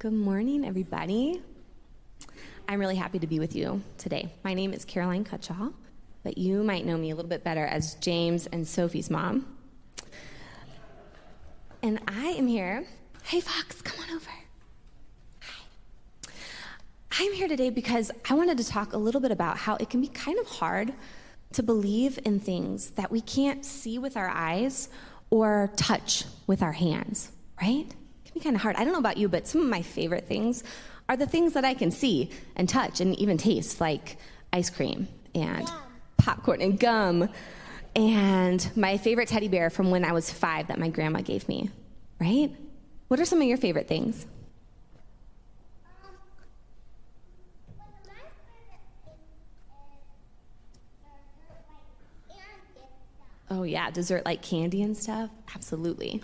[0.00, 1.42] Good morning, everybody.
[2.66, 4.32] I'm really happy to be with you today.
[4.42, 5.74] My name is Caroline Cutshall,
[6.24, 9.58] but you might know me a little bit better as James and Sophie's mom.
[11.82, 12.86] And I am here.
[13.24, 14.30] Hey, Fox, come on over.
[15.42, 16.32] Hi.
[17.20, 20.00] I'm here today because I wanted to talk a little bit about how it can
[20.00, 20.94] be kind of hard
[21.52, 24.88] to believe in things that we can't see with our eyes
[25.28, 27.94] or touch with our hands, right?
[28.30, 28.76] Can be kind of hard.
[28.76, 30.62] I don't know about you, but some of my favorite things
[31.08, 34.16] are the things that I can see and touch and even taste, like
[34.52, 35.68] ice cream and
[36.16, 37.28] popcorn and gum.
[37.96, 41.70] And my favorite teddy bear from when I was five that my grandma gave me,
[42.20, 42.50] right?
[43.08, 44.26] What are some of your favorite things?
[53.52, 55.28] Oh, yeah, dessert like candy and stuff?
[55.56, 56.22] Absolutely.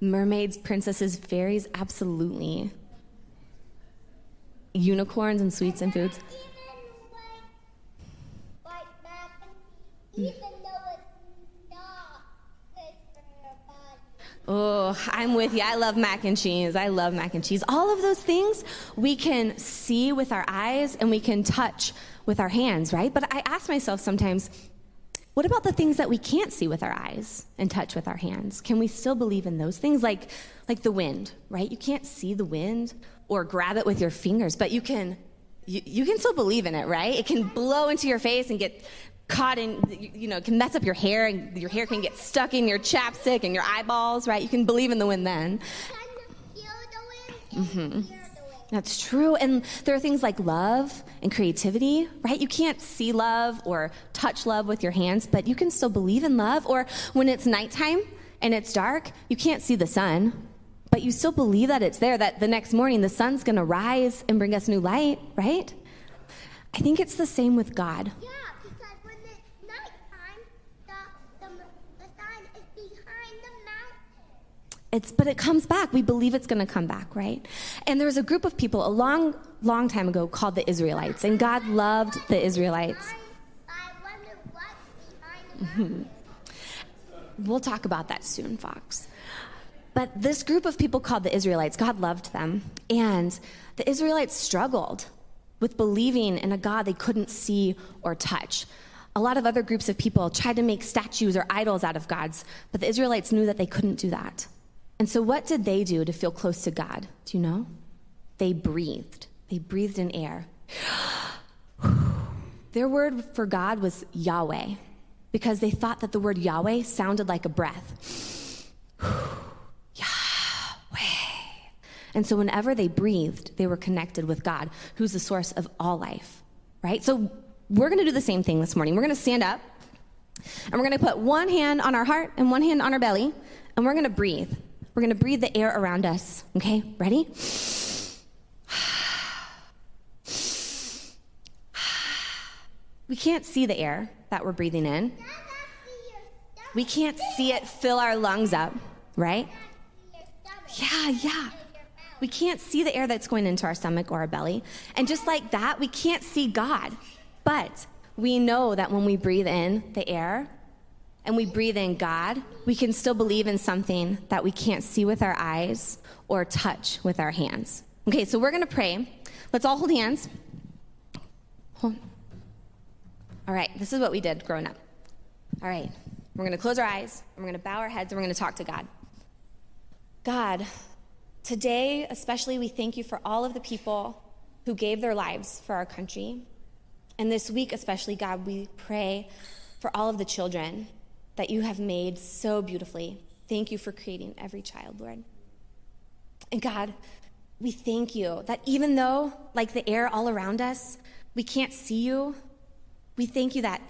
[0.00, 2.70] Mermaids, princesses, fairies, absolutely.
[4.74, 6.20] Unicorns and sweets and foods.
[14.50, 15.60] Oh, I'm with you.
[15.62, 16.74] I love mac and cheese.
[16.74, 17.62] I love mac and cheese.
[17.68, 18.64] All of those things
[18.96, 21.92] we can see with our eyes and we can touch
[22.24, 23.12] with our hands, right?
[23.12, 24.48] But I ask myself sometimes,
[25.38, 28.16] what about the things that we can't see with our eyes and touch with our
[28.16, 28.60] hands?
[28.60, 30.02] Can we still believe in those things?
[30.02, 30.30] Like,
[30.68, 31.70] like the wind, right?
[31.70, 32.92] You can't see the wind
[33.28, 35.16] or grab it with your fingers, but you can,
[35.64, 37.14] you, you can still believe in it, right?
[37.14, 38.84] It can blow into your face and get
[39.28, 39.80] caught in,
[40.12, 42.80] you know, can mess up your hair and your hair can get stuck in your
[42.80, 44.42] chapstick and your eyeballs, right?
[44.42, 45.60] You can believe in the wind then.
[47.54, 48.27] Mm-hmm.
[48.70, 49.34] That's true.
[49.36, 52.38] And there are things like love and creativity, right?
[52.38, 56.22] You can't see love or touch love with your hands, but you can still believe
[56.22, 56.66] in love.
[56.66, 58.02] Or when it's nighttime
[58.42, 60.48] and it's dark, you can't see the sun,
[60.90, 63.64] but you still believe that it's there, that the next morning the sun's going to
[63.64, 65.72] rise and bring us new light, right?
[66.74, 68.12] I think it's the same with God.
[68.20, 68.28] Yeah.
[74.90, 75.92] It's, but it comes back.
[75.92, 77.44] We believe it's going to come back, right?
[77.86, 81.24] And there was a group of people a long, long time ago called the Israelites,
[81.24, 83.06] and God loved the Israelites.
[85.62, 86.02] Mm-hmm.
[87.40, 89.08] We'll talk about that soon, Fox.
[89.92, 93.38] But this group of people called the Israelites, God loved them, and
[93.76, 95.06] the Israelites struggled
[95.60, 98.64] with believing in a God they couldn't see or touch.
[99.16, 102.06] A lot of other groups of people tried to make statues or idols out of
[102.06, 104.46] gods, but the Israelites knew that they couldn't do that.
[104.98, 107.06] And so, what did they do to feel close to God?
[107.24, 107.66] Do you know?
[108.38, 109.26] They breathed.
[109.48, 110.46] They breathed in air.
[112.72, 114.74] Their word for God was Yahweh
[115.32, 118.72] because they thought that the word Yahweh sounded like a breath.
[119.02, 120.06] Yahweh.
[122.14, 125.98] And so, whenever they breathed, they were connected with God, who's the source of all
[125.98, 126.42] life,
[126.82, 127.04] right?
[127.04, 127.30] So,
[127.70, 128.96] we're going to do the same thing this morning.
[128.96, 129.60] We're going to stand up
[130.64, 132.98] and we're going to put one hand on our heart and one hand on our
[132.98, 133.32] belly,
[133.76, 134.52] and we're going to breathe.
[134.98, 136.42] We're going to breathe the air around us.
[136.56, 137.28] Okay, ready?
[143.06, 145.12] We can't see the air that we're breathing in.
[146.74, 148.74] We can't see it fill our lungs up,
[149.14, 149.48] right?
[150.74, 151.50] Yeah, yeah.
[152.18, 154.64] We can't see the air that's going into our stomach or our belly.
[154.96, 156.96] And just like that, we can't see God.
[157.44, 160.48] But we know that when we breathe in the air,
[161.28, 165.04] and we breathe in God, we can still believe in something that we can't see
[165.04, 167.84] with our eyes or touch with our hands.
[168.08, 169.06] Okay, so we're going to pray.
[169.52, 170.26] Let's all hold hands.
[171.74, 171.96] Hold.
[173.46, 174.76] All right, this is what we did growing up.
[175.62, 175.90] All right,
[176.34, 178.34] we're going to close our eyes, we're going to bow our heads, and we're going
[178.34, 178.88] to talk to God.
[180.24, 180.66] God,
[181.42, 184.22] today especially, we thank you for all of the people
[184.64, 186.40] who gave their lives for our country.
[187.18, 189.28] And this week, especially, God, we pray
[189.78, 190.86] for all of the children
[191.38, 193.16] that you have made so beautifully.
[193.48, 195.22] Thank you for creating every child, Lord.
[196.50, 196.92] And God,
[197.60, 200.98] we thank you that even though, like the air all around us,
[201.36, 202.34] we can't see you,
[203.16, 203.80] we thank you that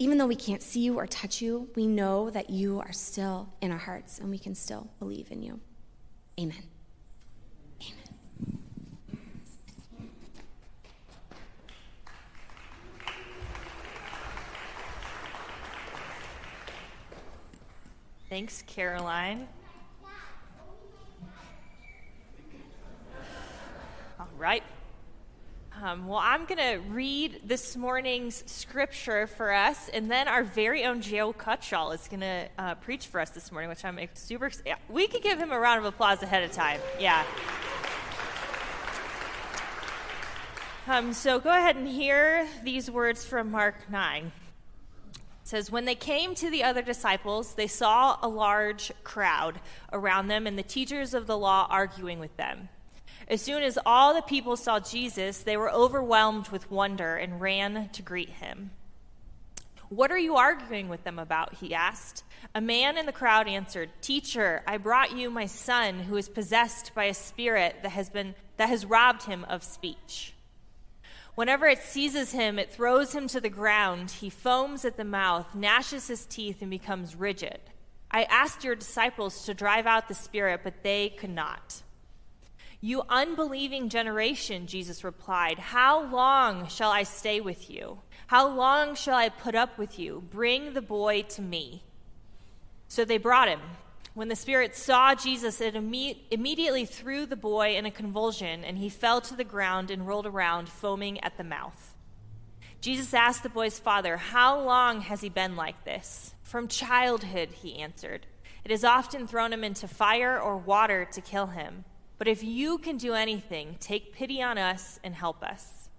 [0.00, 3.48] even though we can't see you or touch you, we know that you are still
[3.60, 5.60] in our hearts and we can still believe in you.
[6.38, 6.77] Amen.
[18.28, 19.48] Thanks, Caroline.
[24.20, 24.62] All right.
[25.82, 30.84] Um, well, I'm going to read this morning's scripture for us, and then our very
[30.84, 34.46] own Joe Cutshall is going to uh, preach for us this morning, which I'm super
[34.46, 34.74] excited.
[34.90, 36.80] We could give him a round of applause ahead of time.
[37.00, 37.24] Yeah.
[40.86, 44.32] Um, so go ahead and hear these words from Mark 9.
[45.48, 50.46] Says, When they came to the other disciples, they saw a large crowd around them
[50.46, 52.68] and the teachers of the law arguing with them.
[53.28, 57.88] As soon as all the people saw Jesus, they were overwhelmed with wonder and ran
[57.94, 58.72] to greet him.
[59.88, 61.54] What are you arguing with them about?
[61.54, 62.24] He asked.
[62.54, 66.94] A man in the crowd answered, Teacher, I brought you my son who is possessed
[66.94, 70.34] by a spirit that has, been, that has robbed him of speech.
[71.38, 74.10] Whenever it seizes him, it throws him to the ground.
[74.10, 77.60] He foams at the mouth, gnashes his teeth, and becomes rigid.
[78.10, 81.84] I asked your disciples to drive out the spirit, but they could not.
[82.80, 88.00] You unbelieving generation, Jesus replied, How long shall I stay with you?
[88.26, 90.24] How long shall I put up with you?
[90.32, 91.84] Bring the boy to me.
[92.88, 93.60] So they brought him.
[94.18, 98.76] When the spirit saw Jesus, it imme- immediately threw the boy in a convulsion, and
[98.76, 101.94] he fell to the ground and rolled around, foaming at the mouth.
[102.80, 106.34] Jesus asked the boy's father, How long has he been like this?
[106.42, 108.26] From childhood, he answered.
[108.64, 111.84] It has often thrown him into fire or water to kill him.
[112.18, 115.90] But if you can do anything, take pity on us and help us.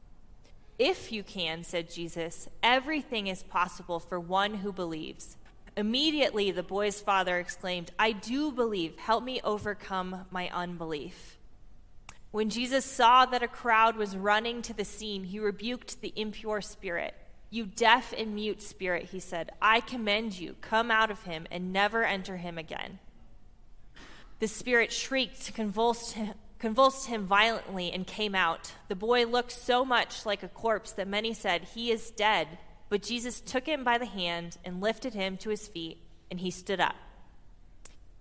[0.77, 5.37] If you can, said Jesus, everything is possible for one who believes.
[5.77, 8.97] Immediately, the boy's father exclaimed, I do believe.
[8.97, 11.37] Help me overcome my unbelief.
[12.31, 16.61] When Jesus saw that a crowd was running to the scene, he rebuked the impure
[16.61, 17.15] spirit.
[17.49, 20.55] You deaf and mute spirit, he said, I commend you.
[20.61, 22.99] Come out of him and never enter him again.
[24.39, 28.73] The spirit shrieked, convulsed him, convulsed him violently, and came out.
[28.87, 32.47] The boy looked so much like a corpse that many said, He is dead.
[32.89, 35.99] But Jesus took him by the hand and lifted him to his feet,
[36.29, 36.95] and he stood up.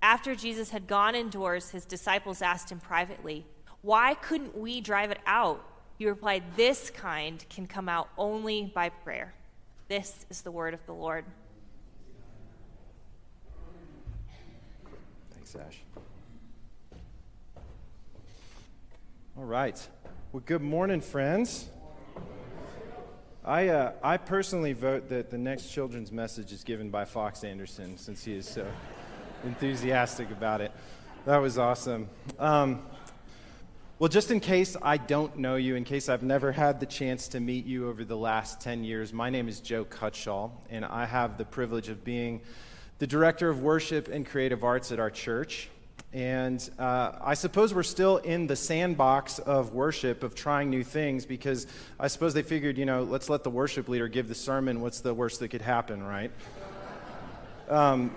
[0.00, 3.46] After Jesus had gone indoors, his disciples asked him privately,
[3.82, 5.64] Why couldn't we drive it out?
[5.96, 9.34] He replied, This kind can come out only by prayer.
[9.88, 11.24] This is the word of the Lord.
[15.32, 15.80] Thanks, Ash.
[19.36, 19.88] All right.
[20.32, 21.68] Well, good morning, friends.
[23.44, 27.96] I, uh, I personally vote that the next children's message is given by Fox Anderson
[27.96, 28.66] since he is so
[29.44, 30.72] enthusiastic about it.
[31.24, 32.08] That was awesome.
[32.38, 32.82] Um,
[33.98, 37.28] well, just in case I don't know you, in case I've never had the chance
[37.28, 41.06] to meet you over the last 10 years, my name is Joe Cutshall, and I
[41.06, 42.40] have the privilege of being
[42.98, 45.68] the director of worship and creative arts at our church.
[46.12, 51.26] And uh, I suppose we're still in the sandbox of worship, of trying new things,
[51.26, 51.66] because
[52.00, 54.80] I suppose they figured, you know, let's let the worship leader give the sermon.
[54.80, 56.30] What's the worst that could happen, right?
[57.68, 58.14] Um,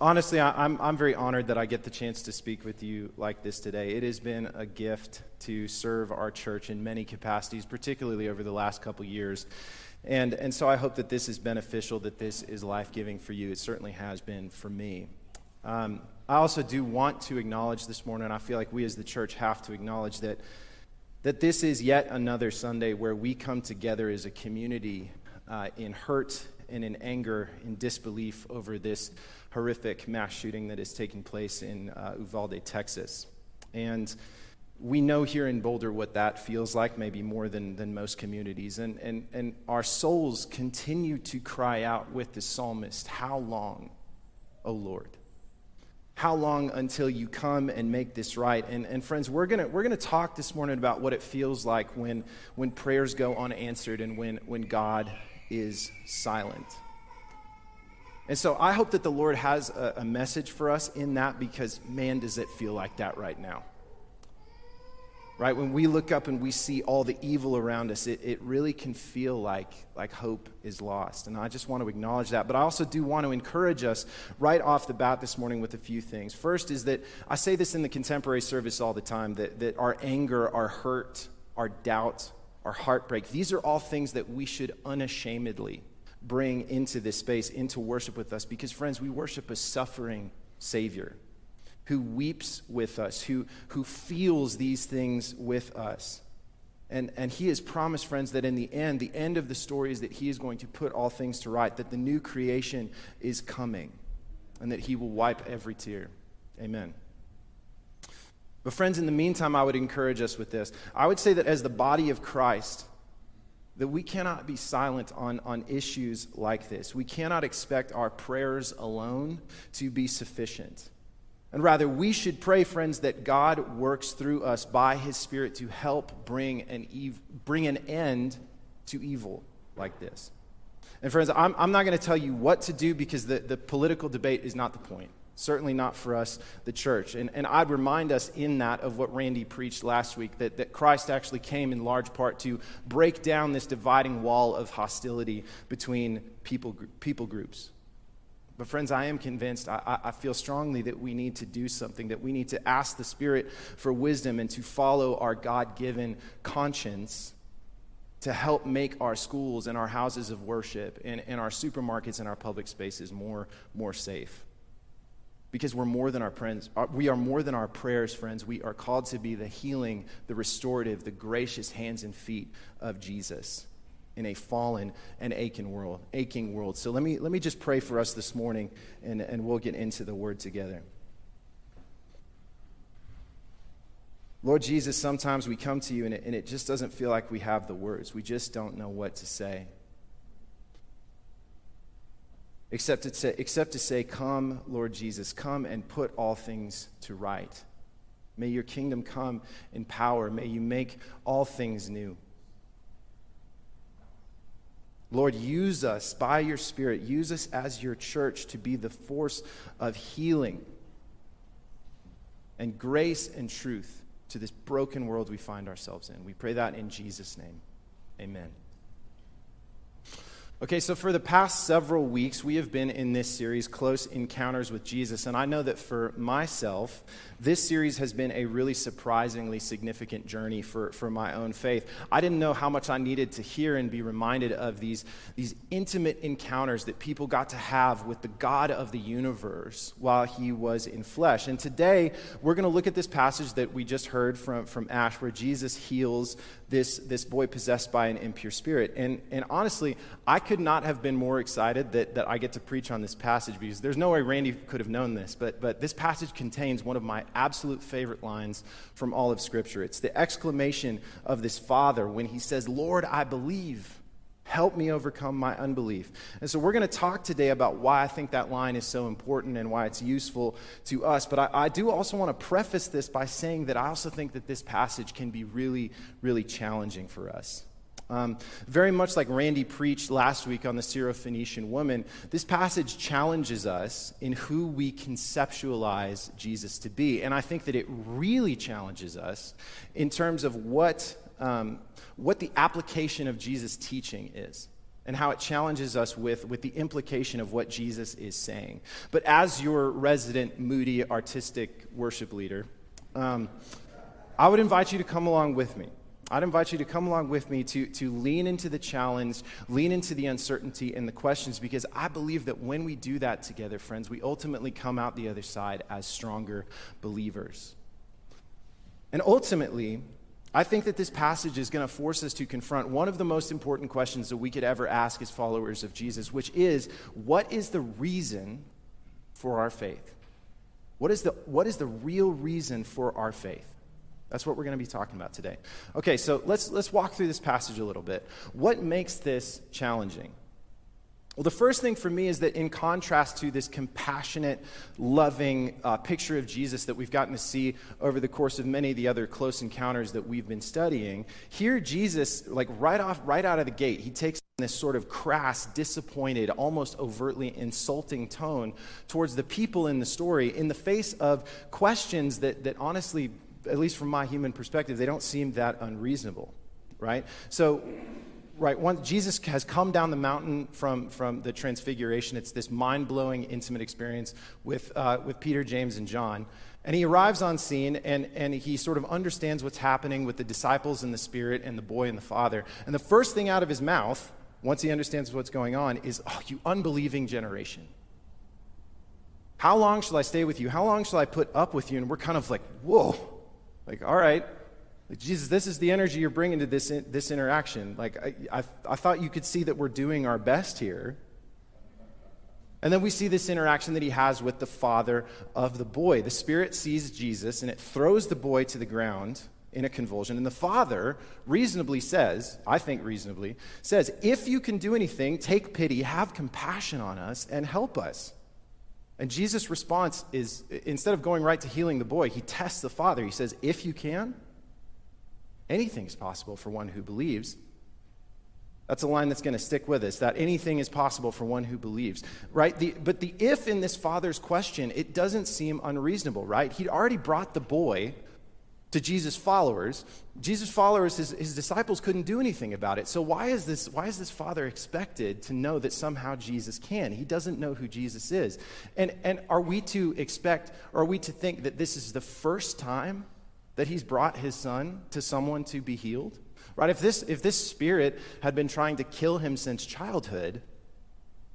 [0.00, 3.12] honestly, I, I'm, I'm very honored that I get the chance to speak with you
[3.16, 3.90] like this today.
[3.94, 8.52] It has been a gift to serve our church in many capacities, particularly over the
[8.52, 9.46] last couple years.
[10.04, 13.32] And, and so I hope that this is beneficial, that this is life giving for
[13.32, 13.50] you.
[13.50, 15.08] It certainly has been for me.
[15.64, 19.04] Um, I also do want to acknowledge this morning, I feel like we as the
[19.04, 20.40] church have to acknowledge that,
[21.22, 25.10] that this is yet another Sunday where we come together as a community
[25.48, 29.10] uh, in hurt and in anger, in disbelief over this
[29.50, 33.26] horrific mass shooting that is taking place in uh, Uvalde, Texas.
[33.74, 34.12] And
[34.80, 38.78] we know here in Boulder what that feels like, maybe more than, than most communities.
[38.78, 43.90] And, and, and our souls continue to cry out with the psalmist, How long,
[44.64, 45.10] O Lord?
[46.14, 48.64] How long until you come and make this right?
[48.68, 51.90] And, and friends, we're going we're gonna talk this morning about what it feels like
[51.96, 55.10] when, when prayers go unanswered and when, when God
[55.50, 56.66] is silent.
[58.28, 61.38] And so I hope that the Lord has a, a message for us in that
[61.38, 63.64] because, man, does it feel like that right now
[65.36, 65.56] right?
[65.56, 68.72] When we look up and we see all the evil around us, it, it really
[68.72, 71.26] can feel like, like hope is lost.
[71.26, 72.46] And I just want to acknowledge that.
[72.46, 74.06] But I also do want to encourage us
[74.38, 76.34] right off the bat this morning with a few things.
[76.34, 79.76] First is that I say this in the contemporary service all the time that, that
[79.76, 81.26] our anger, our hurt,
[81.56, 82.30] our doubt,
[82.64, 85.82] our heartbreak, these are all things that we should unashamedly
[86.22, 88.44] bring into this space, into worship with us.
[88.44, 91.16] Because, friends, we worship a suffering Savior
[91.86, 96.20] who weeps with us, who, who feels these things with us.
[96.90, 99.90] And, and he has promised, friends, that in the end, the end of the story
[99.90, 102.90] is that he is going to put all things to right, that the new creation
[103.20, 103.92] is coming,
[104.60, 106.08] and that he will wipe every tear.
[106.60, 106.94] Amen.
[108.62, 110.72] But, friends, in the meantime, I would encourage us with this.
[110.94, 112.86] I would say that as the body of Christ,
[113.76, 116.94] that we cannot be silent on, on issues like this.
[116.94, 119.40] We cannot expect our prayers alone
[119.74, 120.88] to be sufficient.
[121.54, 125.68] And rather, we should pray, friends, that God works through us by his Spirit to
[125.68, 128.36] help bring an, ev- bring an end
[128.86, 129.44] to evil
[129.76, 130.32] like this.
[131.00, 133.56] And, friends, I'm, I'm not going to tell you what to do because the, the
[133.56, 135.10] political debate is not the point.
[135.36, 137.14] Certainly not for us, the church.
[137.14, 140.72] And, and I'd remind us in that of what Randy preached last week that, that
[140.72, 142.58] Christ actually came in large part to
[142.88, 147.70] break down this dividing wall of hostility between people, people groups.
[148.56, 152.08] But, friends, I am convinced, I, I, feel strongly that we need to do something,
[152.08, 156.16] that we need to ask the Spirit for wisdom and to follow our God given
[156.44, 157.34] conscience
[158.20, 162.28] to help make our schools and our houses of worship and, and our supermarkets and
[162.28, 164.44] our public spaces more, more safe.
[165.50, 166.70] Because we're more than our friends.
[166.76, 168.46] Uh, we are more than our prayers, friends.
[168.46, 173.00] We are called to be the healing, the restorative, the gracious hands and feet of
[173.00, 173.66] Jesus
[174.16, 176.76] in a fallen and aching world, aching world.
[176.76, 178.70] So let me, let me just pray for us this morning,
[179.02, 180.82] and, and we'll get into the word together.
[184.42, 187.30] Lord Jesus, sometimes we come to you and it, and it just doesn't feel like
[187.30, 188.14] we have the words.
[188.14, 189.66] We just don't know what to say.
[192.70, 197.14] Except to say, except to say Come, Lord Jesus, come and put all things to
[197.14, 197.64] right.
[198.36, 199.42] May your kingdom come
[199.72, 200.30] in power.
[200.30, 202.16] May you make all things new.
[205.14, 207.02] Lord, use us by your Spirit.
[207.02, 209.42] Use us as your church to be the force
[209.78, 210.64] of healing
[212.58, 216.24] and grace and truth to this broken world we find ourselves in.
[216.24, 217.60] We pray that in Jesus' name.
[218.20, 218.50] Amen.
[220.64, 224.72] Okay, so for the past several weeks, we have been in this series, Close Encounters
[224.72, 225.26] with Jesus.
[225.26, 227.04] And I know that for myself,
[227.38, 231.86] this series has been a really surprisingly significant journey for, for my own faith.
[232.10, 235.04] I didn't know how much I needed to hear and be reminded of these,
[235.36, 240.24] these intimate encounters that people got to have with the God of the universe while
[240.24, 241.46] he was in flesh.
[241.46, 244.86] And today, we're going to look at this passage that we just heard from, from
[244.88, 246.38] Ash, where Jesus heals
[246.70, 248.94] this, this boy possessed by an impure spirit.
[248.96, 252.60] And, and honestly, I could not have been more excited that, that I get to
[252.60, 255.80] preach on this passage because there's no way Randy could have known this, but, but
[255.80, 258.62] this passage contains one of my absolute favorite lines
[258.94, 259.82] from all of Scripture.
[259.82, 264.00] It's the exclamation of this father when he says, Lord, I believe.
[264.44, 266.12] Help me overcome my unbelief.
[266.40, 269.08] And so, we're going to talk today about why I think that line is so
[269.08, 271.24] important and why it's useful to us.
[271.24, 274.34] But I, I, do also want to preface this by saying that I also think
[274.34, 277.64] that this passage can be really, really challenging for us.
[278.10, 278.36] Um,
[278.68, 284.12] very much like Randy preached last week on the Syrophoenician woman, this passage challenges us
[284.20, 287.22] in who we conceptualize Jesus to be.
[287.22, 289.54] And I think that it really challenges us
[289.94, 291.78] in terms of what, um,
[292.16, 294.68] what the application of Jesus' teaching is
[295.06, 298.80] and how it challenges us with, with the implication of what Jesus is saying.
[299.10, 302.66] But as your resident, moody, artistic worship leader,
[303.14, 303.48] um,
[304.38, 305.88] I would invite you to come along with me.
[306.30, 309.92] I'd invite you to come along with me to, to lean into the challenge, lean
[309.92, 313.78] into the uncertainty and the questions, because I believe that when we do that together,
[313.78, 316.64] friends, we ultimately come out the other side as stronger
[317.00, 317.74] believers.
[319.12, 320.02] And ultimately,
[320.54, 323.24] I think that this passage is going to force us to confront one of the
[323.24, 327.52] most important questions that we could ever ask as followers of Jesus, which is what
[327.52, 328.64] is the reason
[329.32, 330.14] for our faith?
[330.98, 333.73] What is the, what is the real reason for our faith?
[334.30, 335.58] That's what we're going to be talking about today.
[335.94, 338.26] Okay, so let's, let's walk through this passage a little bit.
[338.52, 340.32] What makes this challenging?
[341.36, 344.64] Well, the first thing for me is that, in contrast to this compassionate,
[344.98, 348.90] loving uh, picture of Jesus that we've gotten to see over the course of many
[348.92, 353.44] of the other close encounters that we've been studying, here Jesus, like right off, right
[353.44, 358.72] out of the gate, he takes this sort of crass, disappointed, almost overtly insulting tone
[359.08, 363.32] towards the people in the story in the face of questions that, that honestly
[363.66, 366.52] at least from my human perspective, they don't seem that unreasonable,
[366.98, 367.24] right?
[367.48, 367.82] So,
[368.58, 372.36] right, one, Jesus has come down the mountain from, from the transfiguration.
[372.36, 376.46] It's this mind blowing, intimate experience with, uh, with Peter, James, and John.
[376.84, 380.44] And he arrives on scene and, and he sort of understands what's happening with the
[380.44, 382.64] disciples and the Spirit and the boy and the Father.
[382.84, 384.30] And the first thing out of his mouth,
[384.62, 387.88] once he understands what's going on, is, Oh, you unbelieving generation.
[389.56, 390.68] How long shall I stay with you?
[390.68, 391.96] How long shall I put up with you?
[391.96, 393.33] And we're kind of like, Whoa
[393.86, 394.44] like, all right,
[395.08, 397.94] like, Jesus, this is the energy you're bringing to this, this interaction.
[397.98, 401.16] Like, I, I, I thought you could see that we're doing our best here.
[402.82, 405.24] And then we see this interaction that he has with the father
[405.54, 406.22] of the boy.
[406.22, 409.40] The spirit sees Jesus and it throws the boy to the ground
[409.72, 410.36] in a convulsion.
[410.36, 415.74] And the father reasonably says, I think reasonably, says, If you can do anything, take
[415.74, 418.32] pity, have compassion on us, and help us.
[419.18, 422.90] And Jesus' response is instead of going right to healing the boy, he tests the
[422.90, 423.24] father.
[423.24, 424.34] He says, If you can,
[425.70, 427.56] anything's possible for one who believes.
[428.86, 431.64] That's a line that's going to stick with us that anything is possible for one
[431.64, 432.78] who believes, right?
[432.78, 436.70] The, but the if in this father's question, it doesn't seem unreasonable, right?
[436.70, 438.14] He'd already brought the boy
[438.94, 440.04] to Jesus' followers.
[440.40, 443.08] Jesus' followers, his, his disciples couldn't do anything about it.
[443.08, 447.10] So why is, this, why is this father expected to know that somehow Jesus can?
[447.10, 448.56] He doesn't know who Jesus is.
[448.96, 452.20] And, and are we to expect, or are we to think that this is the
[452.20, 453.26] first time
[453.74, 456.38] that he's brought his son to someone to be healed?
[456.76, 456.88] Right?
[456.88, 460.62] If this, if this spirit had been trying to kill him since childhood,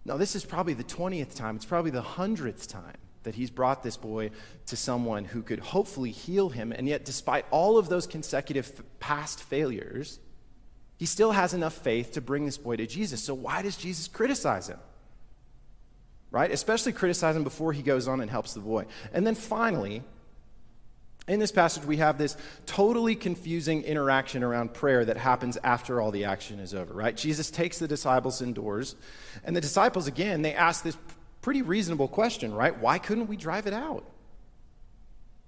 [0.03, 1.55] no, this is probably the 20th time.
[1.55, 4.31] It's probably the 100th time that he's brought this boy
[4.67, 6.71] to someone who could hopefully heal him.
[6.71, 10.19] And yet, despite all of those consecutive past failures,
[10.97, 13.23] he still has enough faith to bring this boy to Jesus.
[13.23, 14.79] So, why does Jesus criticize him?
[16.31, 16.51] Right?
[16.51, 18.85] Especially criticize him before he goes on and helps the boy.
[19.13, 20.03] And then finally,
[21.29, 22.35] in this passage, we have this
[22.65, 27.15] totally confusing interaction around prayer that happens after all the action is over, right?
[27.15, 28.95] Jesus takes the disciples indoors,
[29.43, 30.97] and the disciples, again, they ask this
[31.41, 32.77] pretty reasonable question, right?
[32.77, 34.03] Why couldn't we drive it out?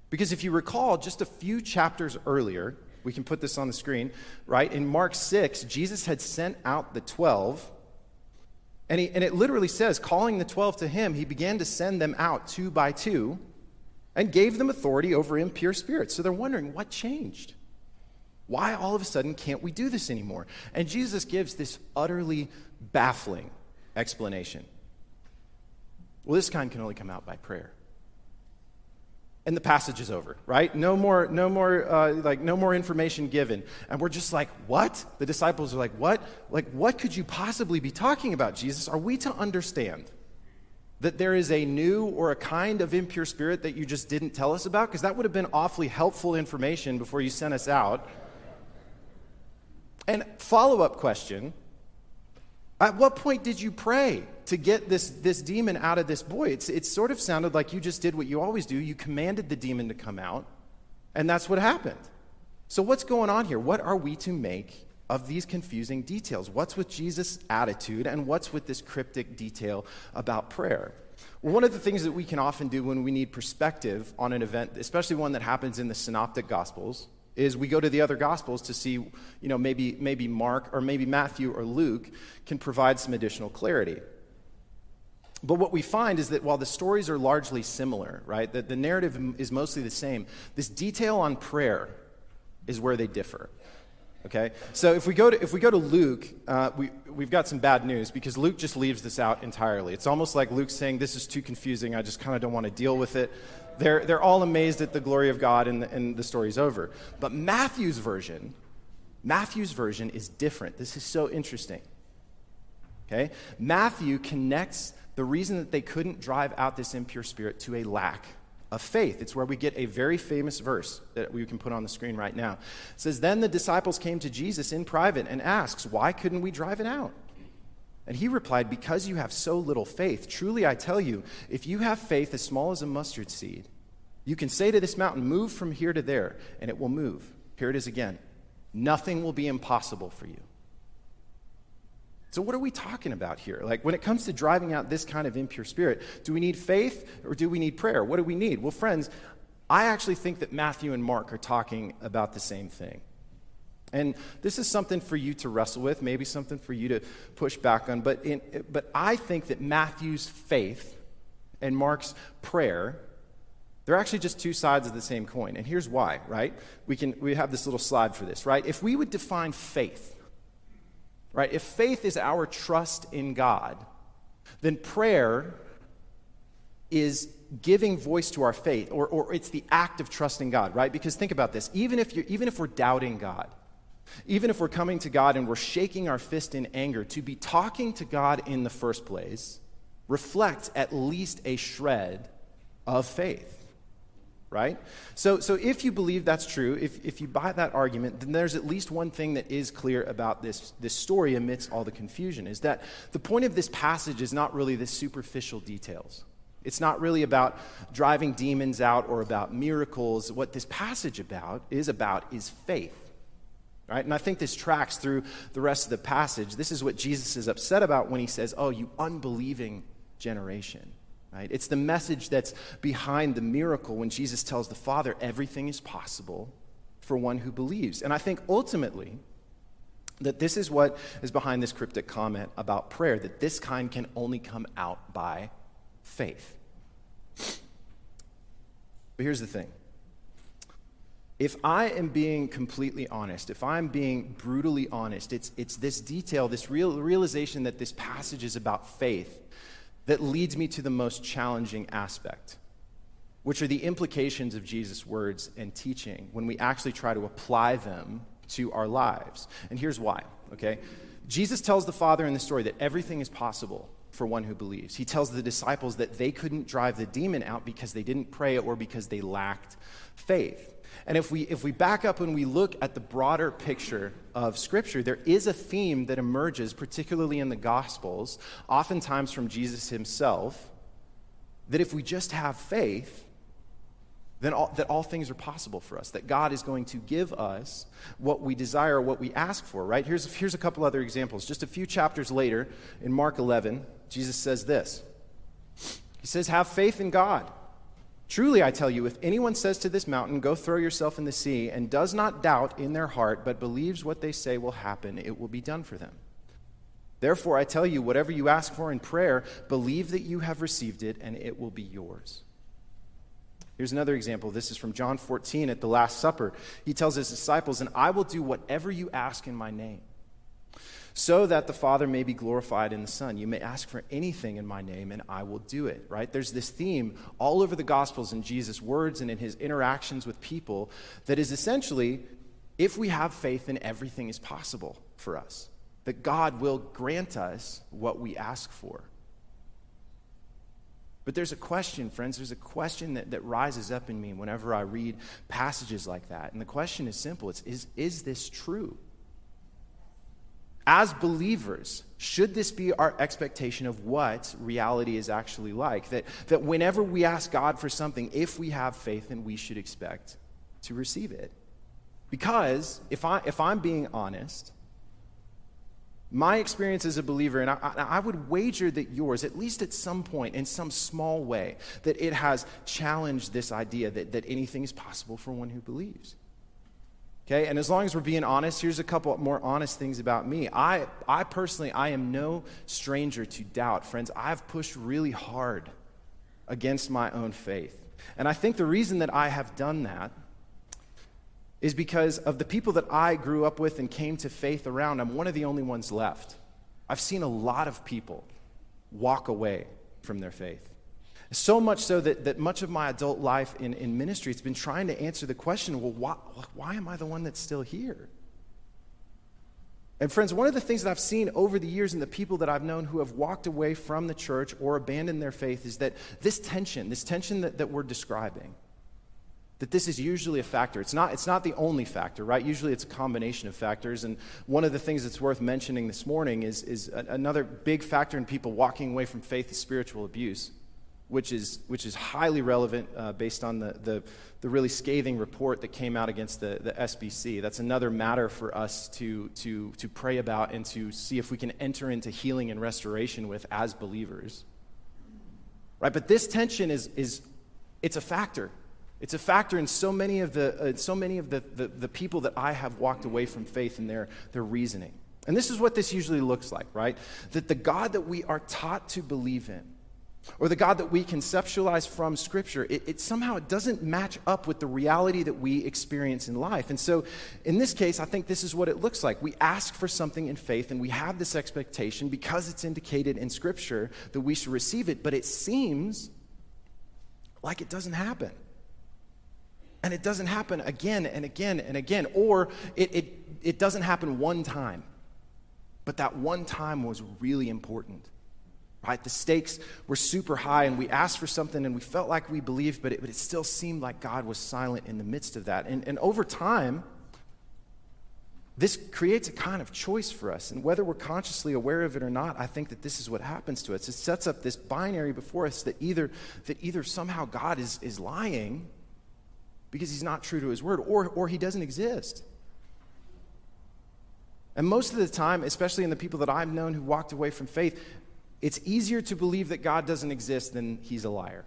[0.09, 3.73] Because if you recall, just a few chapters earlier, we can put this on the
[3.73, 4.11] screen,
[4.45, 4.71] right?
[4.71, 7.69] In Mark 6, Jesus had sent out the 12.
[8.89, 12.01] And, he, and it literally says, calling the 12 to him, he began to send
[12.01, 13.39] them out two by two
[14.15, 16.13] and gave them authority over impure spirits.
[16.13, 17.53] So they're wondering what changed?
[18.47, 20.45] Why all of a sudden can't we do this anymore?
[20.73, 22.49] And Jesus gives this utterly
[22.81, 23.49] baffling
[23.95, 24.65] explanation.
[26.23, 27.71] Well, this kind can only come out by prayer.
[29.43, 30.73] And the passage is over, right?
[30.75, 33.63] No more, no more, uh, like no more information given.
[33.89, 35.03] And we're just like, what?
[35.17, 36.21] The disciples are like, what?
[36.51, 38.87] Like, what could you possibly be talking about, Jesus?
[38.87, 40.11] Are we to understand
[40.99, 44.29] that there is a new or a kind of impure spirit that you just didn't
[44.31, 44.89] tell us about?
[44.89, 48.07] Because that would have been awfully helpful information before you sent us out.
[50.07, 51.51] And follow up question
[52.79, 56.49] At what point did you pray to get this, this demon out of this boy?
[56.49, 58.77] It's, it sort of sounded like you just did what you always do.
[58.77, 60.45] You commanded the demon to come out,
[61.13, 61.99] and that's what happened.
[62.67, 63.59] So, what's going on here?
[63.59, 66.49] What are we to make of these confusing details.
[66.49, 69.85] What's with Jesus' attitude and what's with this cryptic detail
[70.15, 70.93] about prayer?
[71.41, 74.31] Well, one of the things that we can often do when we need perspective on
[74.31, 77.99] an event, especially one that happens in the synoptic gospels, is we go to the
[77.99, 82.09] other gospels to see, you know, maybe, maybe Mark or maybe Matthew or Luke
[82.45, 83.99] can provide some additional clarity.
[85.43, 88.75] But what we find is that while the stories are largely similar, right, that the
[88.75, 91.89] narrative is mostly the same, this detail on prayer
[92.67, 93.49] is where they differ.
[94.25, 94.51] Okay?
[94.73, 97.57] So if we go to, if we go to Luke, uh, we, we've got some
[97.57, 99.93] bad news because Luke just leaves this out entirely.
[99.93, 101.95] It's almost like Luke saying, This is too confusing.
[101.95, 103.31] I just kind of don't want to deal with it.
[103.79, 106.91] They're, they're all amazed at the glory of God and the, and the story's over.
[107.19, 108.53] But Matthew's version,
[109.23, 110.77] Matthew's version is different.
[110.77, 111.81] This is so interesting.
[113.07, 113.31] Okay?
[113.57, 118.25] Matthew connects the reason that they couldn't drive out this impure spirit to a lack
[118.71, 119.21] of faith.
[119.21, 122.15] It's where we get a very famous verse that we can put on the screen
[122.15, 122.53] right now.
[122.53, 122.59] It
[123.01, 126.79] says, Then the disciples came to Jesus in private and asked, Why couldn't we drive
[126.79, 127.13] it out?
[128.07, 130.29] And he replied, Because you have so little faith.
[130.29, 133.67] Truly I tell you, if you have faith as small as a mustard seed,
[134.23, 137.23] you can say to this mountain, Move from here to there, and it will move.
[137.57, 138.17] Here it is again.
[138.73, 140.39] Nothing will be impossible for you.
[142.31, 143.61] So, what are we talking about here?
[143.61, 146.57] Like, when it comes to driving out this kind of impure spirit, do we need
[146.57, 148.03] faith or do we need prayer?
[148.03, 148.61] What do we need?
[148.61, 149.09] Well, friends,
[149.69, 153.01] I actually think that Matthew and Mark are talking about the same thing.
[153.93, 156.99] And this is something for you to wrestle with, maybe something for you to
[157.35, 157.99] push back on.
[157.99, 158.41] But, in,
[158.71, 160.97] but I think that Matthew's faith
[161.59, 162.97] and Mark's prayer,
[163.83, 165.57] they're actually just two sides of the same coin.
[165.57, 166.53] And here's why, right?
[166.87, 168.65] We, can, we have this little slide for this, right?
[168.65, 170.15] If we would define faith,
[171.33, 171.51] right?
[171.51, 173.77] If faith is our trust in God,
[174.61, 175.55] then prayer
[176.89, 177.29] is
[177.61, 180.91] giving voice to our faith, or, or it's the act of trusting God, right?
[180.91, 183.49] Because think about this even if, you're, even if we're doubting God,
[184.25, 187.35] even if we're coming to God and we're shaking our fist in anger, to be
[187.35, 189.59] talking to God in the first place
[190.07, 192.29] reflects at least a shred
[192.85, 193.60] of faith.
[194.51, 194.77] Right?
[195.15, 198.53] So, so if you believe that's true, if, if you buy that argument, then there's
[198.53, 202.45] at least one thing that is clear about this, this story amidst all the confusion
[202.45, 202.83] is that
[203.13, 206.25] the point of this passage is not really the superficial details.
[206.65, 207.57] It's not really about
[207.93, 210.31] driving demons out or about miracles.
[210.31, 212.95] What this passage about is about is faith.
[213.87, 214.03] Right?
[214.03, 216.55] And I think this tracks through the rest of the passage.
[216.55, 219.83] This is what Jesus is upset about when he says, Oh, you unbelieving
[220.19, 220.91] generation.
[221.33, 221.47] Right?
[221.49, 226.49] It's the message that's behind the miracle when Jesus tells the Father everything is possible
[226.99, 228.01] for one who believes.
[228.01, 229.17] And I think ultimately
[230.19, 234.07] that this is what is behind this cryptic comment about prayer that this kind can
[234.15, 235.49] only come out by
[236.03, 236.53] faith.
[237.37, 239.67] But here's the thing.
[241.39, 246.47] If I am being completely honest, if I'm being brutally honest, it's, it's this detail,
[246.47, 249.40] this real, realization that this passage is about faith
[250.05, 252.57] that leads me to the most challenging aspect,
[253.43, 257.75] which are the implications of Jesus' words and teaching when we actually try to apply
[257.77, 259.47] them to our lives.
[259.69, 260.79] And here's why, okay?
[261.27, 264.95] Jesus tells the Father in the story that everything is possible for one who believes.
[264.95, 268.57] He tells the disciples that they couldn't drive the demon out because they didn't pray
[268.57, 269.77] or because they lacked
[270.15, 270.70] faith.
[271.07, 274.57] And if we, if we back up and we look at the broader picture of
[274.57, 278.37] Scripture, there is a theme that emerges, particularly in the Gospels,
[278.69, 280.69] oftentimes from Jesus himself,
[281.69, 283.25] that if we just have faith,
[284.41, 287.31] then all, that all things are possible for us, that God is going to give
[287.33, 287.85] us
[288.17, 290.05] what we desire, what we ask for, right?
[290.05, 291.45] Here's, here's a couple other examples.
[291.45, 292.67] Just a few chapters later,
[293.01, 295.03] in Mark 11, Jesus says this
[296.19, 297.51] He says, Have faith in God.
[298.31, 301.33] Truly, I tell you, if anyone says to this mountain, Go throw yourself in the
[301.33, 305.17] sea, and does not doubt in their heart, but believes what they say will happen,
[305.17, 306.13] it will be done for them.
[307.19, 311.03] Therefore, I tell you, whatever you ask for in prayer, believe that you have received
[311.03, 312.39] it, and it will be yours.
[313.75, 314.49] Here's another example.
[314.49, 316.53] This is from John 14 at the Last Supper.
[316.85, 319.99] He tells his disciples, And I will do whatever you ask in my name
[321.21, 323.37] so that the Father may be glorified in the Son.
[323.37, 326.31] You may ask for anything in my name, and I will do it, right?
[326.31, 330.41] There's this theme all over the Gospels in Jesus' words and in his interactions with
[330.41, 330.89] people
[331.27, 332.23] that is essentially
[332.79, 335.69] if we have faith, then everything is possible for us,
[336.05, 339.03] that God will grant us what we ask for.
[341.23, 344.73] But there's a question, friends, there's a question that, that rises up in me whenever
[344.73, 345.17] I read
[345.49, 346.53] passages like that.
[346.53, 348.97] And the question is simple it's, is, is this true?
[350.87, 356.09] As believers, should this be our expectation of what reality is actually like?
[356.09, 359.77] That, that whenever we ask God for something, if we have faith, then we should
[359.77, 360.37] expect
[360.83, 361.51] to receive it.
[362.29, 364.71] Because if, I, if I'm being honest,
[366.31, 369.93] my experience as a believer, and I, I, would wager that yours, at least at
[369.93, 374.83] some point, in some small way, that it has challenged this idea that, that anything
[374.83, 376.35] is possible for one who believes.
[377.51, 380.47] Okay, and as long as we're being honest, here's a couple more honest things about
[380.47, 380.69] me.
[380.71, 384.05] I, I personally, I am no stranger to doubt.
[384.05, 385.89] Friends, I've pushed really hard
[386.69, 388.01] against my own faith.
[388.37, 390.31] And I think the reason that I have done that
[391.81, 395.19] is because of the people that I grew up with and came to faith around.
[395.19, 396.55] I'm one of the only ones left.
[397.09, 398.45] I've seen a lot of people
[399.11, 399.87] walk away
[400.21, 400.89] from their faith.
[401.51, 404.73] So much so that, that much of my adult life in, in ministry, it's been
[404.73, 406.35] trying to answer the question well, why,
[406.75, 408.29] why am I the one that's still here?
[410.21, 412.57] And, friends, one of the things that I've seen over the years in the people
[412.57, 415.97] that I've known who have walked away from the church or abandoned their faith is
[415.97, 418.75] that this tension, this tension that, that we're describing,
[419.79, 421.01] that this is usually a factor.
[421.01, 422.63] It's not, it's not the only factor, right?
[422.63, 424.23] Usually it's a combination of factors.
[424.23, 424.37] And
[424.67, 428.45] one of the things that's worth mentioning this morning is, is another big factor in
[428.45, 430.71] people walking away from faith is spiritual abuse
[431.31, 434.21] which is, which is highly relevant uh, based on the, the,
[434.59, 437.61] the, really scathing report that came out against the, the SBC.
[437.61, 441.57] That's another matter for us to, to, to pray about and to see if we
[441.57, 444.65] can enter into healing and restoration with as believers.
[446.01, 446.11] Right?
[446.11, 447.41] But this tension is, is
[448.01, 448.69] it's a factor.
[449.21, 452.09] It's a factor in so many of the, uh, so many of the, the, the
[452.09, 455.13] people that I have walked away from faith in their, their reasoning.
[455.47, 457.17] And this is what this usually looks like, right?
[457.51, 459.83] That the God that we are taught to believe in,
[460.59, 464.65] or the God that we conceptualize from Scripture, it, it, somehow it doesn't match up
[464.65, 466.89] with the reality that we experience in life.
[466.89, 467.25] And so,
[467.63, 469.41] in this case, I think this is what it looks like.
[469.41, 473.49] We ask for something in faith, and we have this expectation because it's indicated in
[473.49, 476.31] Scripture that we should receive it, but it seems
[477.61, 478.51] like it doesn't happen.
[480.03, 484.39] And it doesn't happen again and again and again, or it, it, it doesn't happen
[484.39, 485.03] one time,
[486.03, 488.30] but that one time was really important.
[489.07, 489.23] Right?
[489.23, 492.59] The stakes were super high, and we asked for something and we felt like we
[492.59, 495.65] believed, but it, but it still seemed like God was silent in the midst of
[495.65, 495.87] that.
[495.87, 497.03] And, and over time,
[498.77, 500.71] this creates a kind of choice for us.
[500.71, 503.41] And whether we're consciously aware of it or not, I think that this is what
[503.41, 504.07] happens to us.
[504.07, 506.31] It sets up this binary before us that either,
[506.65, 508.87] that either somehow God is, is lying
[509.91, 512.43] because he's not true to his word, or, or he doesn't exist.
[514.75, 517.49] And most of the time, especially in the people that I've known who walked away
[517.49, 518.01] from faith,
[518.61, 521.65] it's easier to believe that God doesn't exist than he's a liar.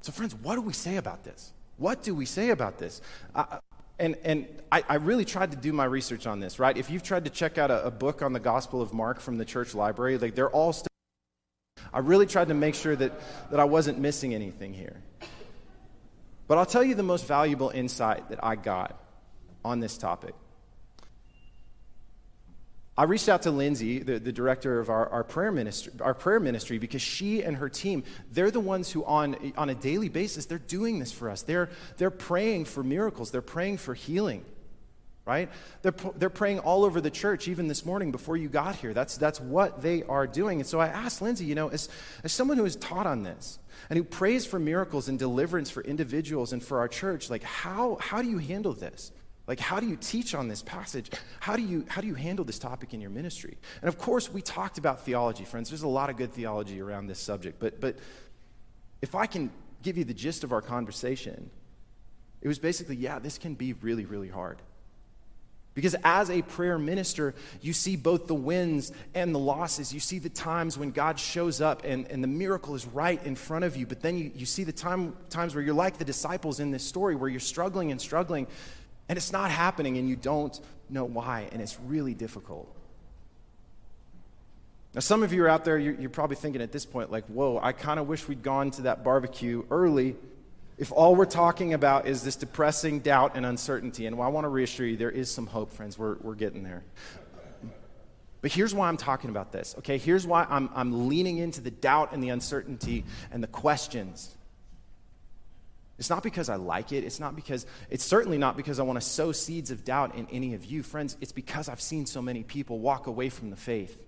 [0.00, 1.52] So, friends, what do we say about this?
[1.76, 3.00] What do we say about this?
[3.34, 3.58] Uh,
[3.98, 6.76] and and I, I, really tried to do my research on this, right?
[6.76, 9.38] If you've tried to check out a, a book on the Gospel of Mark from
[9.38, 10.88] the church library, like they're all still.
[11.92, 13.12] I really tried to make sure that,
[13.50, 14.96] that I wasn't missing anything here.
[16.48, 19.00] But I'll tell you the most valuable insight that I got
[19.64, 20.34] on this topic.
[22.96, 26.38] I reached out to Lindsay, the, the director of our, our, prayer ministry, our prayer
[26.38, 30.46] ministry, because she and her team, they're the ones who, on, on a daily basis,
[30.46, 31.42] they're doing this for us.
[31.42, 34.44] They're, they're praying for miracles, they're praying for healing,
[35.26, 35.50] right?
[35.82, 38.94] They're, they're praying all over the church, even this morning before you got here.
[38.94, 40.60] That's, that's what they are doing.
[40.60, 41.88] And so I asked Lindsay, you know, as,
[42.22, 43.58] as someone who is taught on this
[43.90, 47.98] and who prays for miracles and deliverance for individuals and for our church, like, how,
[48.00, 49.10] how do you handle this?
[49.46, 51.10] Like, how do you teach on this passage?
[51.40, 53.58] How do, you, how do you handle this topic in your ministry?
[53.82, 55.68] And of course, we talked about theology, friends.
[55.68, 57.58] There's a lot of good theology around this subject.
[57.58, 57.98] But, but
[59.02, 59.50] if I can
[59.82, 61.50] give you the gist of our conversation,
[62.40, 64.62] it was basically yeah, this can be really, really hard.
[65.74, 69.92] Because as a prayer minister, you see both the wins and the losses.
[69.92, 73.34] You see the times when God shows up and, and the miracle is right in
[73.34, 73.84] front of you.
[73.84, 76.84] But then you, you see the time, times where you're like the disciples in this
[76.84, 78.46] story, where you're struggling and struggling
[79.08, 82.74] and it's not happening and you don't know why, and it's really difficult.
[84.94, 87.26] Now, some of you are out there, you're, you're probably thinking at this point, like,
[87.26, 90.14] whoa, I kind of wish we'd gone to that barbecue early
[90.76, 94.06] if all we're talking about is this depressing doubt and uncertainty.
[94.06, 95.98] And well, I want to reassure you, there is some hope, friends.
[95.98, 96.82] We're, we're getting there.
[98.40, 99.96] But here's why I'm talking about this, okay?
[99.96, 104.36] Here's why I'm, I'm leaning into the doubt and the uncertainty and the questions.
[105.98, 107.04] It's not because I like it.
[107.04, 110.26] It's not because, it's certainly not because I want to sow seeds of doubt in
[110.30, 110.82] any of you.
[110.82, 114.00] Friends, it's because I've seen so many people walk away from the faith.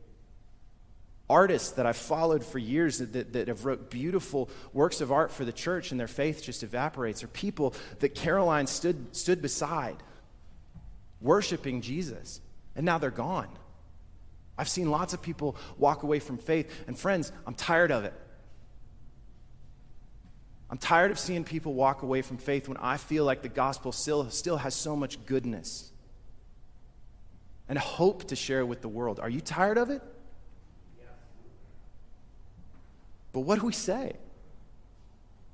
[1.29, 5.33] Artists that I've followed for years that, that, that have wrote beautiful works of art
[5.33, 9.97] for the church and their faith just evaporates, or people that Caroline stood, stood beside
[11.21, 12.41] worshiping Jesus,
[12.75, 13.49] and now they're gone.
[14.59, 18.15] I've seen lots of people walk away from faith, and friends, I'm tired of it.
[20.69, 23.93] I'm tired of seeing people walk away from faith when I feel like the gospel
[23.93, 25.93] still, still has so much goodness
[27.69, 29.21] and hope to share with the world.
[29.21, 30.03] Are you tired of it?
[33.33, 34.17] But what do we say?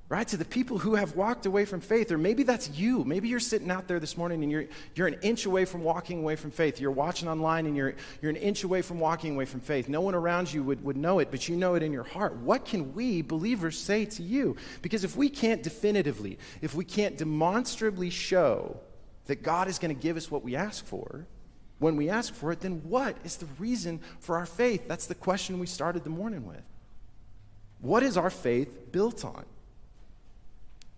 [0.09, 0.27] Right?
[0.27, 3.03] To the people who have walked away from faith, or maybe that's you.
[3.03, 6.19] Maybe you're sitting out there this morning and you're, you're an inch away from walking
[6.19, 6.79] away from faith.
[6.79, 9.87] You're watching online and you're, you're an inch away from walking away from faith.
[9.87, 12.35] No one around you would, would know it, but you know it in your heart.
[12.35, 14.55] What can we, believers, say to you?
[14.81, 18.79] Because if we can't definitively, if we can't demonstrably show
[19.25, 21.25] that God is going to give us what we ask for,
[21.79, 24.87] when we ask for it, then what is the reason for our faith?
[24.87, 26.61] That's the question we started the morning with.
[27.79, 29.45] What is our faith built on?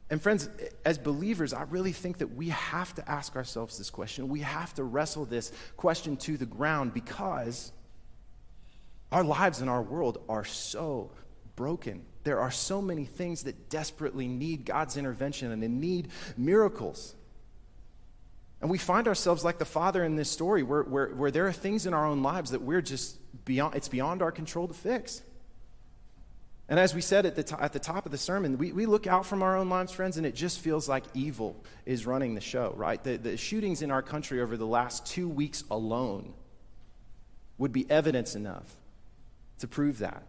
[0.09, 0.49] And, friends,
[0.85, 4.29] as believers, I really think that we have to ask ourselves this question.
[4.29, 7.71] We have to wrestle this question to the ground because
[9.11, 11.11] our lives and our world are so
[11.55, 12.05] broken.
[12.23, 17.15] There are so many things that desperately need God's intervention and they need miracles.
[18.61, 21.53] And we find ourselves like the father in this story, where, where, where there are
[21.53, 25.21] things in our own lives that we're just beyond, it's beyond our control to fix.
[26.67, 28.85] And as we said at the, to- at the top of the sermon, we, we
[28.85, 32.33] look out from our own lives, friends, and it just feels like evil is running
[32.33, 33.03] the show, right?
[33.03, 36.33] The, the shootings in our country over the last two weeks alone
[37.57, 38.69] would be evidence enough
[39.59, 40.23] to prove that.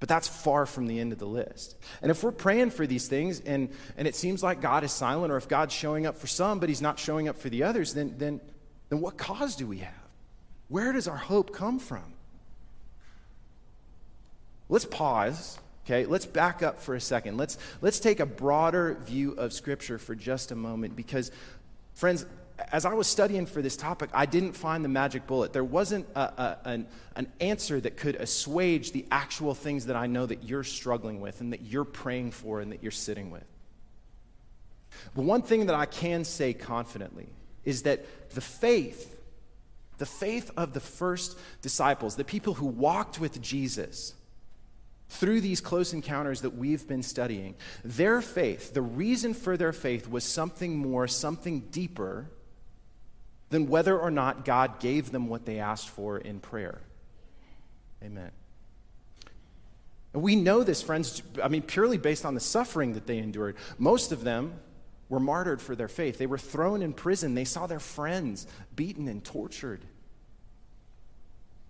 [0.00, 1.76] But that's far from the end of the list.
[2.02, 5.32] And if we're praying for these things and, and it seems like God is silent,
[5.32, 7.94] or if God's showing up for some, but he's not showing up for the others,
[7.94, 8.40] then, then,
[8.90, 9.94] then what cause do we have?
[10.68, 12.13] Where does our hope come from?
[14.68, 16.06] Let's pause, okay?
[16.06, 17.36] Let's back up for a second.
[17.36, 21.30] Let's, let's take a broader view of Scripture for just a moment because,
[21.94, 22.24] friends,
[22.72, 25.52] as I was studying for this topic, I didn't find the magic bullet.
[25.52, 30.06] There wasn't a, a, an, an answer that could assuage the actual things that I
[30.06, 33.44] know that you're struggling with and that you're praying for and that you're sitting with.
[35.14, 37.28] But one thing that I can say confidently
[37.64, 39.10] is that the faith
[39.98, 44.14] The faith of the first disciples, the people who walked with Jesus
[45.08, 50.08] through these close encounters that we've been studying, their faith, the reason for their faith
[50.08, 52.30] was something more, something deeper
[53.50, 56.80] than whether or not God gave them what they asked for in prayer.
[58.02, 58.30] Amen.
[60.12, 63.56] And we know this, friends, I mean, purely based on the suffering that they endured.
[63.78, 64.54] Most of them
[65.08, 66.18] were martyred for their faith.
[66.18, 67.34] They were thrown in prison.
[67.34, 69.84] They saw their friends beaten and tortured.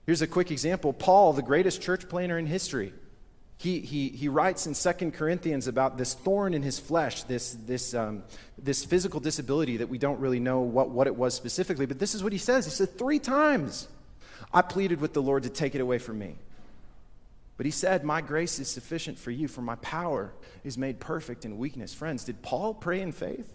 [0.07, 2.93] Here's a quick example Paul, the greatest church planner in history,
[3.57, 7.95] he, he, he writes in Second Corinthians about this thorn in his flesh, this, this,
[7.95, 8.25] um,
[8.59, 12.15] this physical disability that we don't really know what, what it was specifically, but this
[12.15, 12.65] is what he says.
[12.65, 13.89] He said, Three times
[14.53, 16.37] I pleaded with the Lord to take it away from me.
[17.57, 20.33] But he said, My grace is sufficient for you, for my power
[20.65, 21.95] is made perfect in weakness.
[21.95, 23.53] Friends, did Paul pray in faith?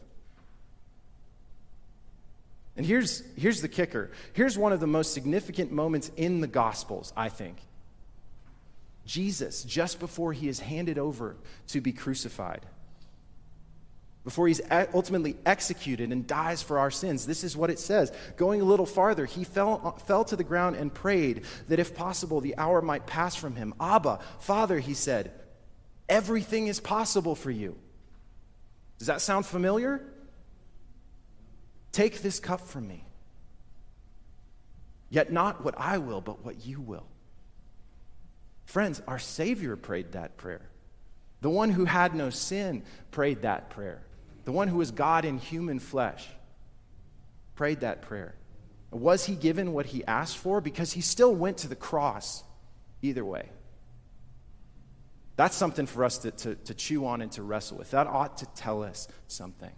[2.78, 4.10] And here's, here's the kicker.
[4.32, 7.58] Here's one of the most significant moments in the Gospels, I think.
[9.10, 11.36] Jesus, just before he is handed over
[11.70, 12.64] to be crucified,
[14.24, 14.62] before he's
[14.94, 17.26] ultimately executed and dies for our sins.
[17.26, 18.12] This is what it says.
[18.38, 21.96] Going a little farther, he fell, uh, fell to the ground and prayed that if
[21.96, 23.74] possible, the hour might pass from him.
[23.80, 25.32] Abba, Father, he said,
[26.08, 27.76] everything is possible for you.
[29.00, 30.06] Does that sound familiar?
[31.92, 33.06] Take this cup from me.
[35.10, 37.08] Yet not what I will, but what you will.
[38.70, 40.62] Friends, our Savior prayed that prayer.
[41.42, 44.04] The one who had no sin prayed that prayer.
[44.46, 46.28] The one who was God in human flesh
[47.56, 48.36] prayed that prayer.
[48.92, 50.62] Was he given what he asked for?
[50.62, 52.44] Because he still went to the cross
[53.02, 53.50] either way.
[55.36, 57.90] That's something for us to, to, to chew on and to wrestle with.
[57.90, 59.74] That ought to tell us something.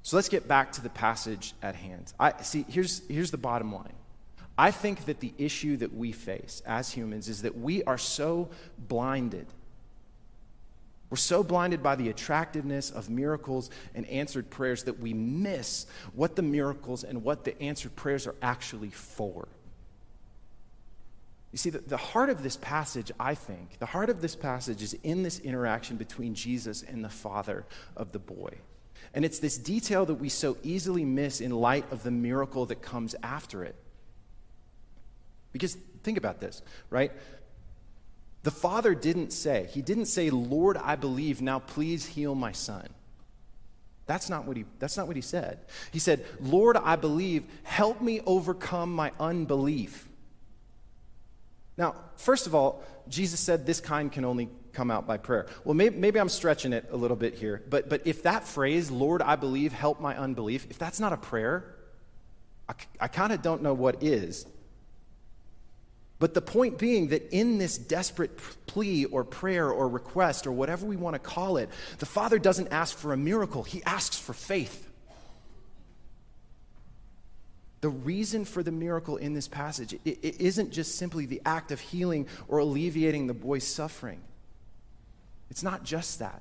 [0.00, 2.14] So let's get back to the passage at hand.
[2.18, 3.92] I see here's here's the bottom line.
[4.56, 8.50] I think that the issue that we face as humans is that we are so
[8.78, 9.46] blinded.
[11.08, 16.36] We're so blinded by the attractiveness of miracles and answered prayers that we miss what
[16.36, 19.48] the miracles and what the answered prayers are actually for.
[21.50, 24.82] You see, the, the heart of this passage, I think, the heart of this passage
[24.82, 28.54] is in this interaction between Jesus and the father of the boy.
[29.12, 32.80] And it's this detail that we so easily miss in light of the miracle that
[32.80, 33.74] comes after it.
[35.52, 37.12] Because think about this, right?
[38.42, 42.88] The father didn't say, he didn't say, Lord, I believe, now please heal my son.
[44.06, 45.60] That's not what he, that's not what he said.
[45.92, 50.08] He said, Lord, I believe, help me overcome my unbelief.
[51.76, 55.46] Now, first of all, Jesus said this kind can only come out by prayer.
[55.64, 58.90] Well, maybe, maybe, I'm stretching it a little bit here, but, but if that phrase,
[58.90, 61.74] Lord, I believe, help my unbelief, if that's not a prayer,
[62.68, 64.46] I, I kind of don't know what is.
[66.22, 68.36] But the point being that in this desperate
[68.68, 72.68] plea or prayer or request or whatever we want to call it, the Father doesn't
[72.68, 74.88] ask for a miracle, He asks for faith.
[77.80, 81.72] The reason for the miracle in this passage it, it isn't just simply the act
[81.72, 84.22] of healing or alleviating the boy's suffering.
[85.50, 86.40] It's not just that.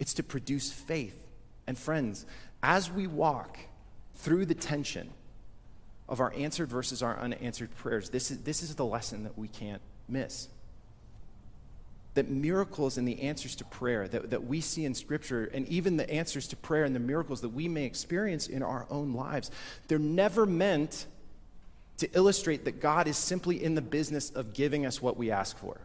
[0.00, 1.24] It's to produce faith.
[1.68, 2.26] And friends,
[2.64, 3.60] as we walk
[4.16, 5.12] through the tension
[6.08, 8.10] of our answered versus our unanswered prayers.
[8.10, 10.48] This is, this is the lesson that we can't miss.
[12.14, 15.96] That miracles and the answers to prayer that, that we see in Scripture, and even
[15.96, 19.50] the answers to prayer and the miracles that we may experience in our own lives,
[19.88, 21.06] they're never meant
[21.96, 25.56] to illustrate that God is simply in the business of giving us what we ask
[25.58, 25.80] for.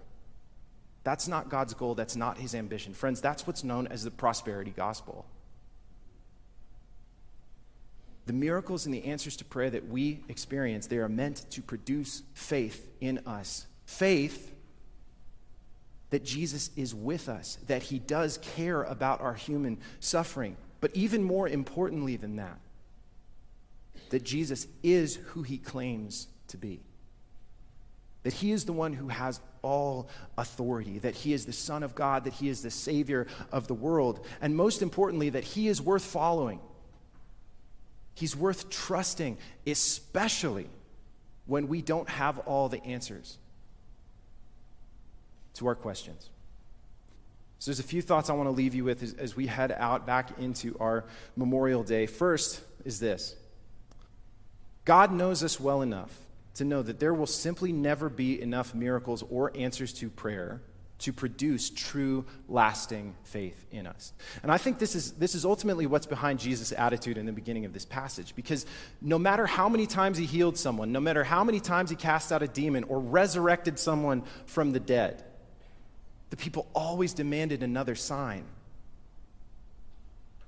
[1.03, 2.93] That's not God's goal, that's not his ambition.
[2.93, 5.25] Friends, that's what's known as the prosperity gospel.
[8.29, 12.21] The miracles and the answers to prayer that we experience, they are meant to produce
[12.35, 13.65] faith in us.
[13.87, 14.53] Faith
[16.11, 20.57] that Jesus is with us, that he does care about our human suffering.
[20.79, 22.59] But even more importantly than that,
[24.11, 26.83] that Jesus is who he claims to be.
[28.21, 31.95] That he is the one who has all authority, that he is the Son of
[31.95, 35.81] God, that he is the Savior of the world, and most importantly, that he is
[35.81, 36.59] worth following
[38.19, 40.67] He's worth trusting, especially
[41.45, 43.37] when we don't have all the answers
[45.53, 46.29] to our questions.
[47.59, 49.71] So, there's a few thoughts I want to leave you with as, as we head
[49.71, 51.05] out back into our
[51.37, 52.07] Memorial Day.
[52.07, 53.37] First is this
[54.83, 56.13] God knows us well enough
[56.55, 60.61] to know that there will simply never be enough miracles or answers to prayer
[60.99, 64.13] to produce true, lasting faith in us.
[64.43, 67.65] And I think this is, this is ultimately what's behind Jesus' attitude in the beginning
[67.65, 68.35] of this passage.
[68.35, 68.65] Because
[69.01, 72.31] no matter how many times he healed someone, no matter how many times he cast
[72.31, 75.23] out a demon or resurrected someone from the dead,
[76.29, 78.45] the people always demanded another sign.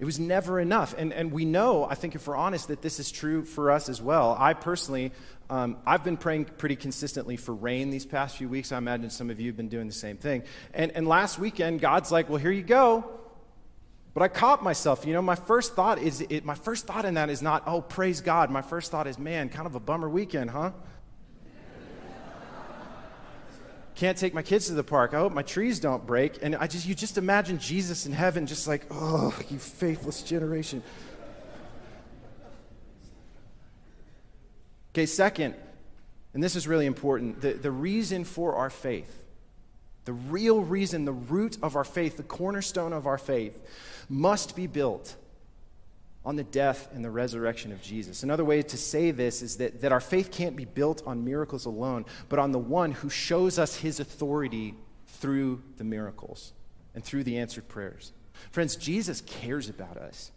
[0.02, 0.96] It was never enough.
[0.98, 3.88] And, and we know, I think if we're honest, that this is true for us
[3.88, 4.36] as well.
[4.38, 5.12] I personally,
[5.48, 8.72] um, I've been praying pretty consistently for rain these past few weeks.
[8.72, 10.42] I imagine some of you have been doing the same thing.
[10.74, 13.12] And, and last weekend, God's like, well, here you go.
[14.16, 15.06] But I caught myself.
[15.06, 17.82] You know, my first thought is, it, my first thought in that is not, oh,
[17.82, 18.50] praise God.
[18.50, 20.72] My first thought is, man, kind of a bummer weekend, huh?
[24.02, 25.14] Can't take my kids to the park.
[25.14, 26.40] I hope my trees don't break.
[26.42, 30.82] And I just, you just imagine Jesus in heaven, just like, oh, you faithless generation.
[34.92, 35.54] Okay, second,
[36.34, 39.24] and this is really important the, the reason for our faith,
[40.06, 43.62] the real reason, the root of our faith, the cornerstone of our faith,
[44.10, 45.16] must be built
[46.24, 48.24] on the death and the resurrection of Jesus.
[48.24, 51.66] Another way to say this is that, that our faith can't be built on miracles
[51.66, 54.76] alone, but on the one who shows us his authority
[55.08, 56.54] through the miracles
[56.94, 58.12] and through the answered prayers.
[58.52, 60.32] Friends, Jesus cares about us.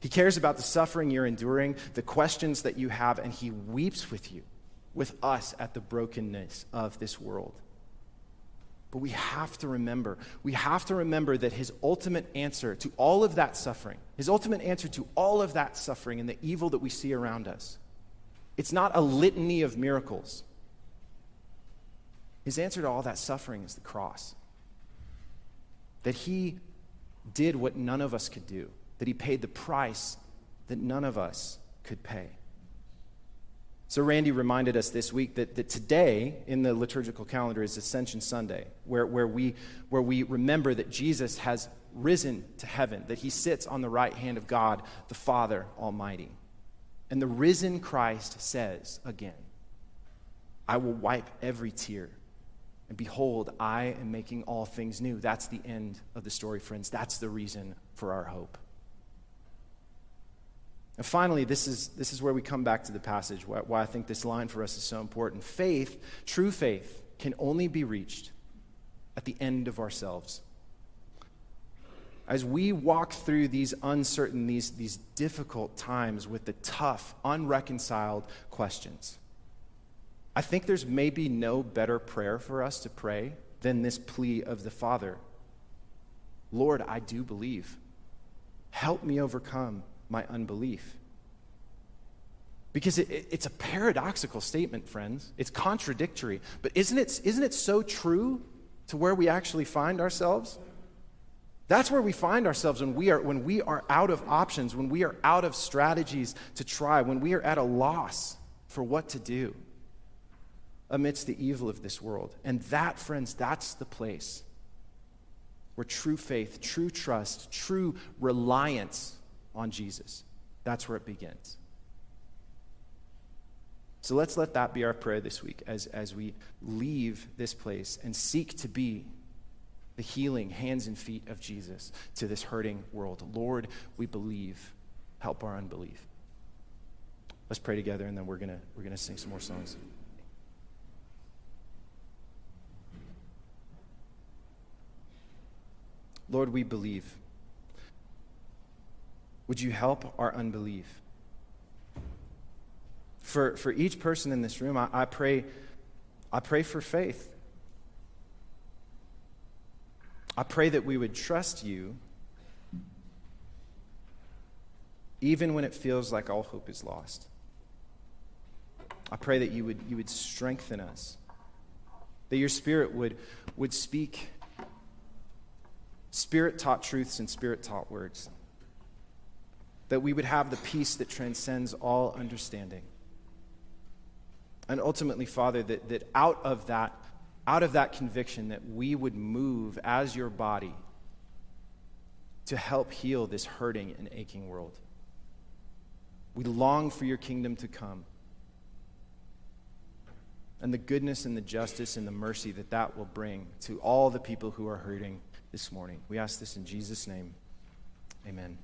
[0.00, 4.10] He cares about the suffering you're enduring, the questions that you have, and he weeps
[4.10, 4.42] with you,
[4.94, 7.52] with us at the brokenness of this world.
[8.90, 13.22] But we have to remember, we have to remember that his ultimate answer to all
[13.22, 16.78] of that suffering, his ultimate answer to all of that suffering and the evil that
[16.78, 17.78] we see around us,
[18.56, 20.42] it's not a litany of miracles.
[22.44, 24.34] His answer to all that suffering is the cross.
[26.02, 26.58] That he
[27.32, 30.16] did what none of us could do, that he paid the price
[30.66, 32.30] that none of us could pay.
[33.90, 38.20] So, Randy reminded us this week that, that today in the liturgical calendar is Ascension
[38.20, 39.56] Sunday, where, where, we,
[39.88, 44.14] where we remember that Jesus has risen to heaven, that he sits on the right
[44.14, 46.30] hand of God, the Father Almighty.
[47.10, 49.34] And the risen Christ says again,
[50.68, 52.10] I will wipe every tear.
[52.90, 55.18] And behold, I am making all things new.
[55.18, 56.90] That's the end of the story, friends.
[56.90, 58.56] That's the reason for our hope.
[61.00, 63.80] And finally, this is, this is where we come back to the passage, why, why
[63.80, 65.42] I think this line for us is so important.
[65.42, 68.32] Faith, true faith, can only be reached
[69.16, 70.42] at the end of ourselves.
[72.28, 79.16] As we walk through these uncertain, these, these difficult times with the tough, unreconciled questions,
[80.36, 84.64] I think there's maybe no better prayer for us to pray than this plea of
[84.64, 85.16] the Father
[86.52, 87.78] Lord, I do believe.
[88.70, 90.96] Help me overcome my unbelief.
[92.72, 95.32] Because it, it, it's a paradoxical statement, friends.
[95.38, 96.40] It's contradictory.
[96.62, 98.42] But isn't it, isn't it so true
[98.88, 100.58] to where we actually find ourselves?
[101.68, 104.88] That's where we find ourselves when we, are, when we are out of options, when
[104.88, 108.36] we are out of strategies to try, when we are at a loss
[108.66, 109.54] for what to do
[110.90, 112.34] amidst the evil of this world.
[112.44, 114.42] And that, friends, that's the place
[115.76, 119.14] where true faith, true trust, true reliance
[119.54, 120.24] on Jesus.
[120.64, 121.56] That's where it begins.
[124.02, 127.98] So let's let that be our prayer this week as, as we leave this place
[128.02, 129.04] and seek to be
[129.96, 133.22] the healing hands and feet of Jesus to this hurting world.
[133.34, 134.72] Lord, we believe.
[135.18, 136.00] Help our unbelief.
[137.50, 139.76] Let's pray together and then we're going we're going to sing some more songs.
[146.30, 147.04] Lord, we believe.
[149.50, 150.86] Would you help our unbelief?
[153.18, 155.44] For, for each person in this room, I, I, pray,
[156.32, 157.28] I pray for faith.
[160.36, 161.96] I pray that we would trust you
[165.20, 167.26] even when it feels like all hope is lost.
[169.10, 171.16] I pray that you would, you would strengthen us,
[172.28, 173.18] that your spirit would,
[173.56, 174.28] would speak
[176.12, 178.30] spirit taught truths and spirit taught words
[179.90, 182.82] that we would have the peace that transcends all understanding.
[184.68, 186.96] And ultimately, Father, that, that out of that,
[187.46, 190.72] out of that conviction that we would move as your body
[192.46, 194.78] to help heal this hurting and aching world.
[196.34, 198.04] We long for your kingdom to come
[200.62, 204.10] and the goodness and the justice and the mercy that that will bring to all
[204.10, 205.20] the people who are hurting
[205.52, 206.00] this morning.
[206.08, 207.34] We ask this in Jesus' name.
[208.26, 208.58] Amen.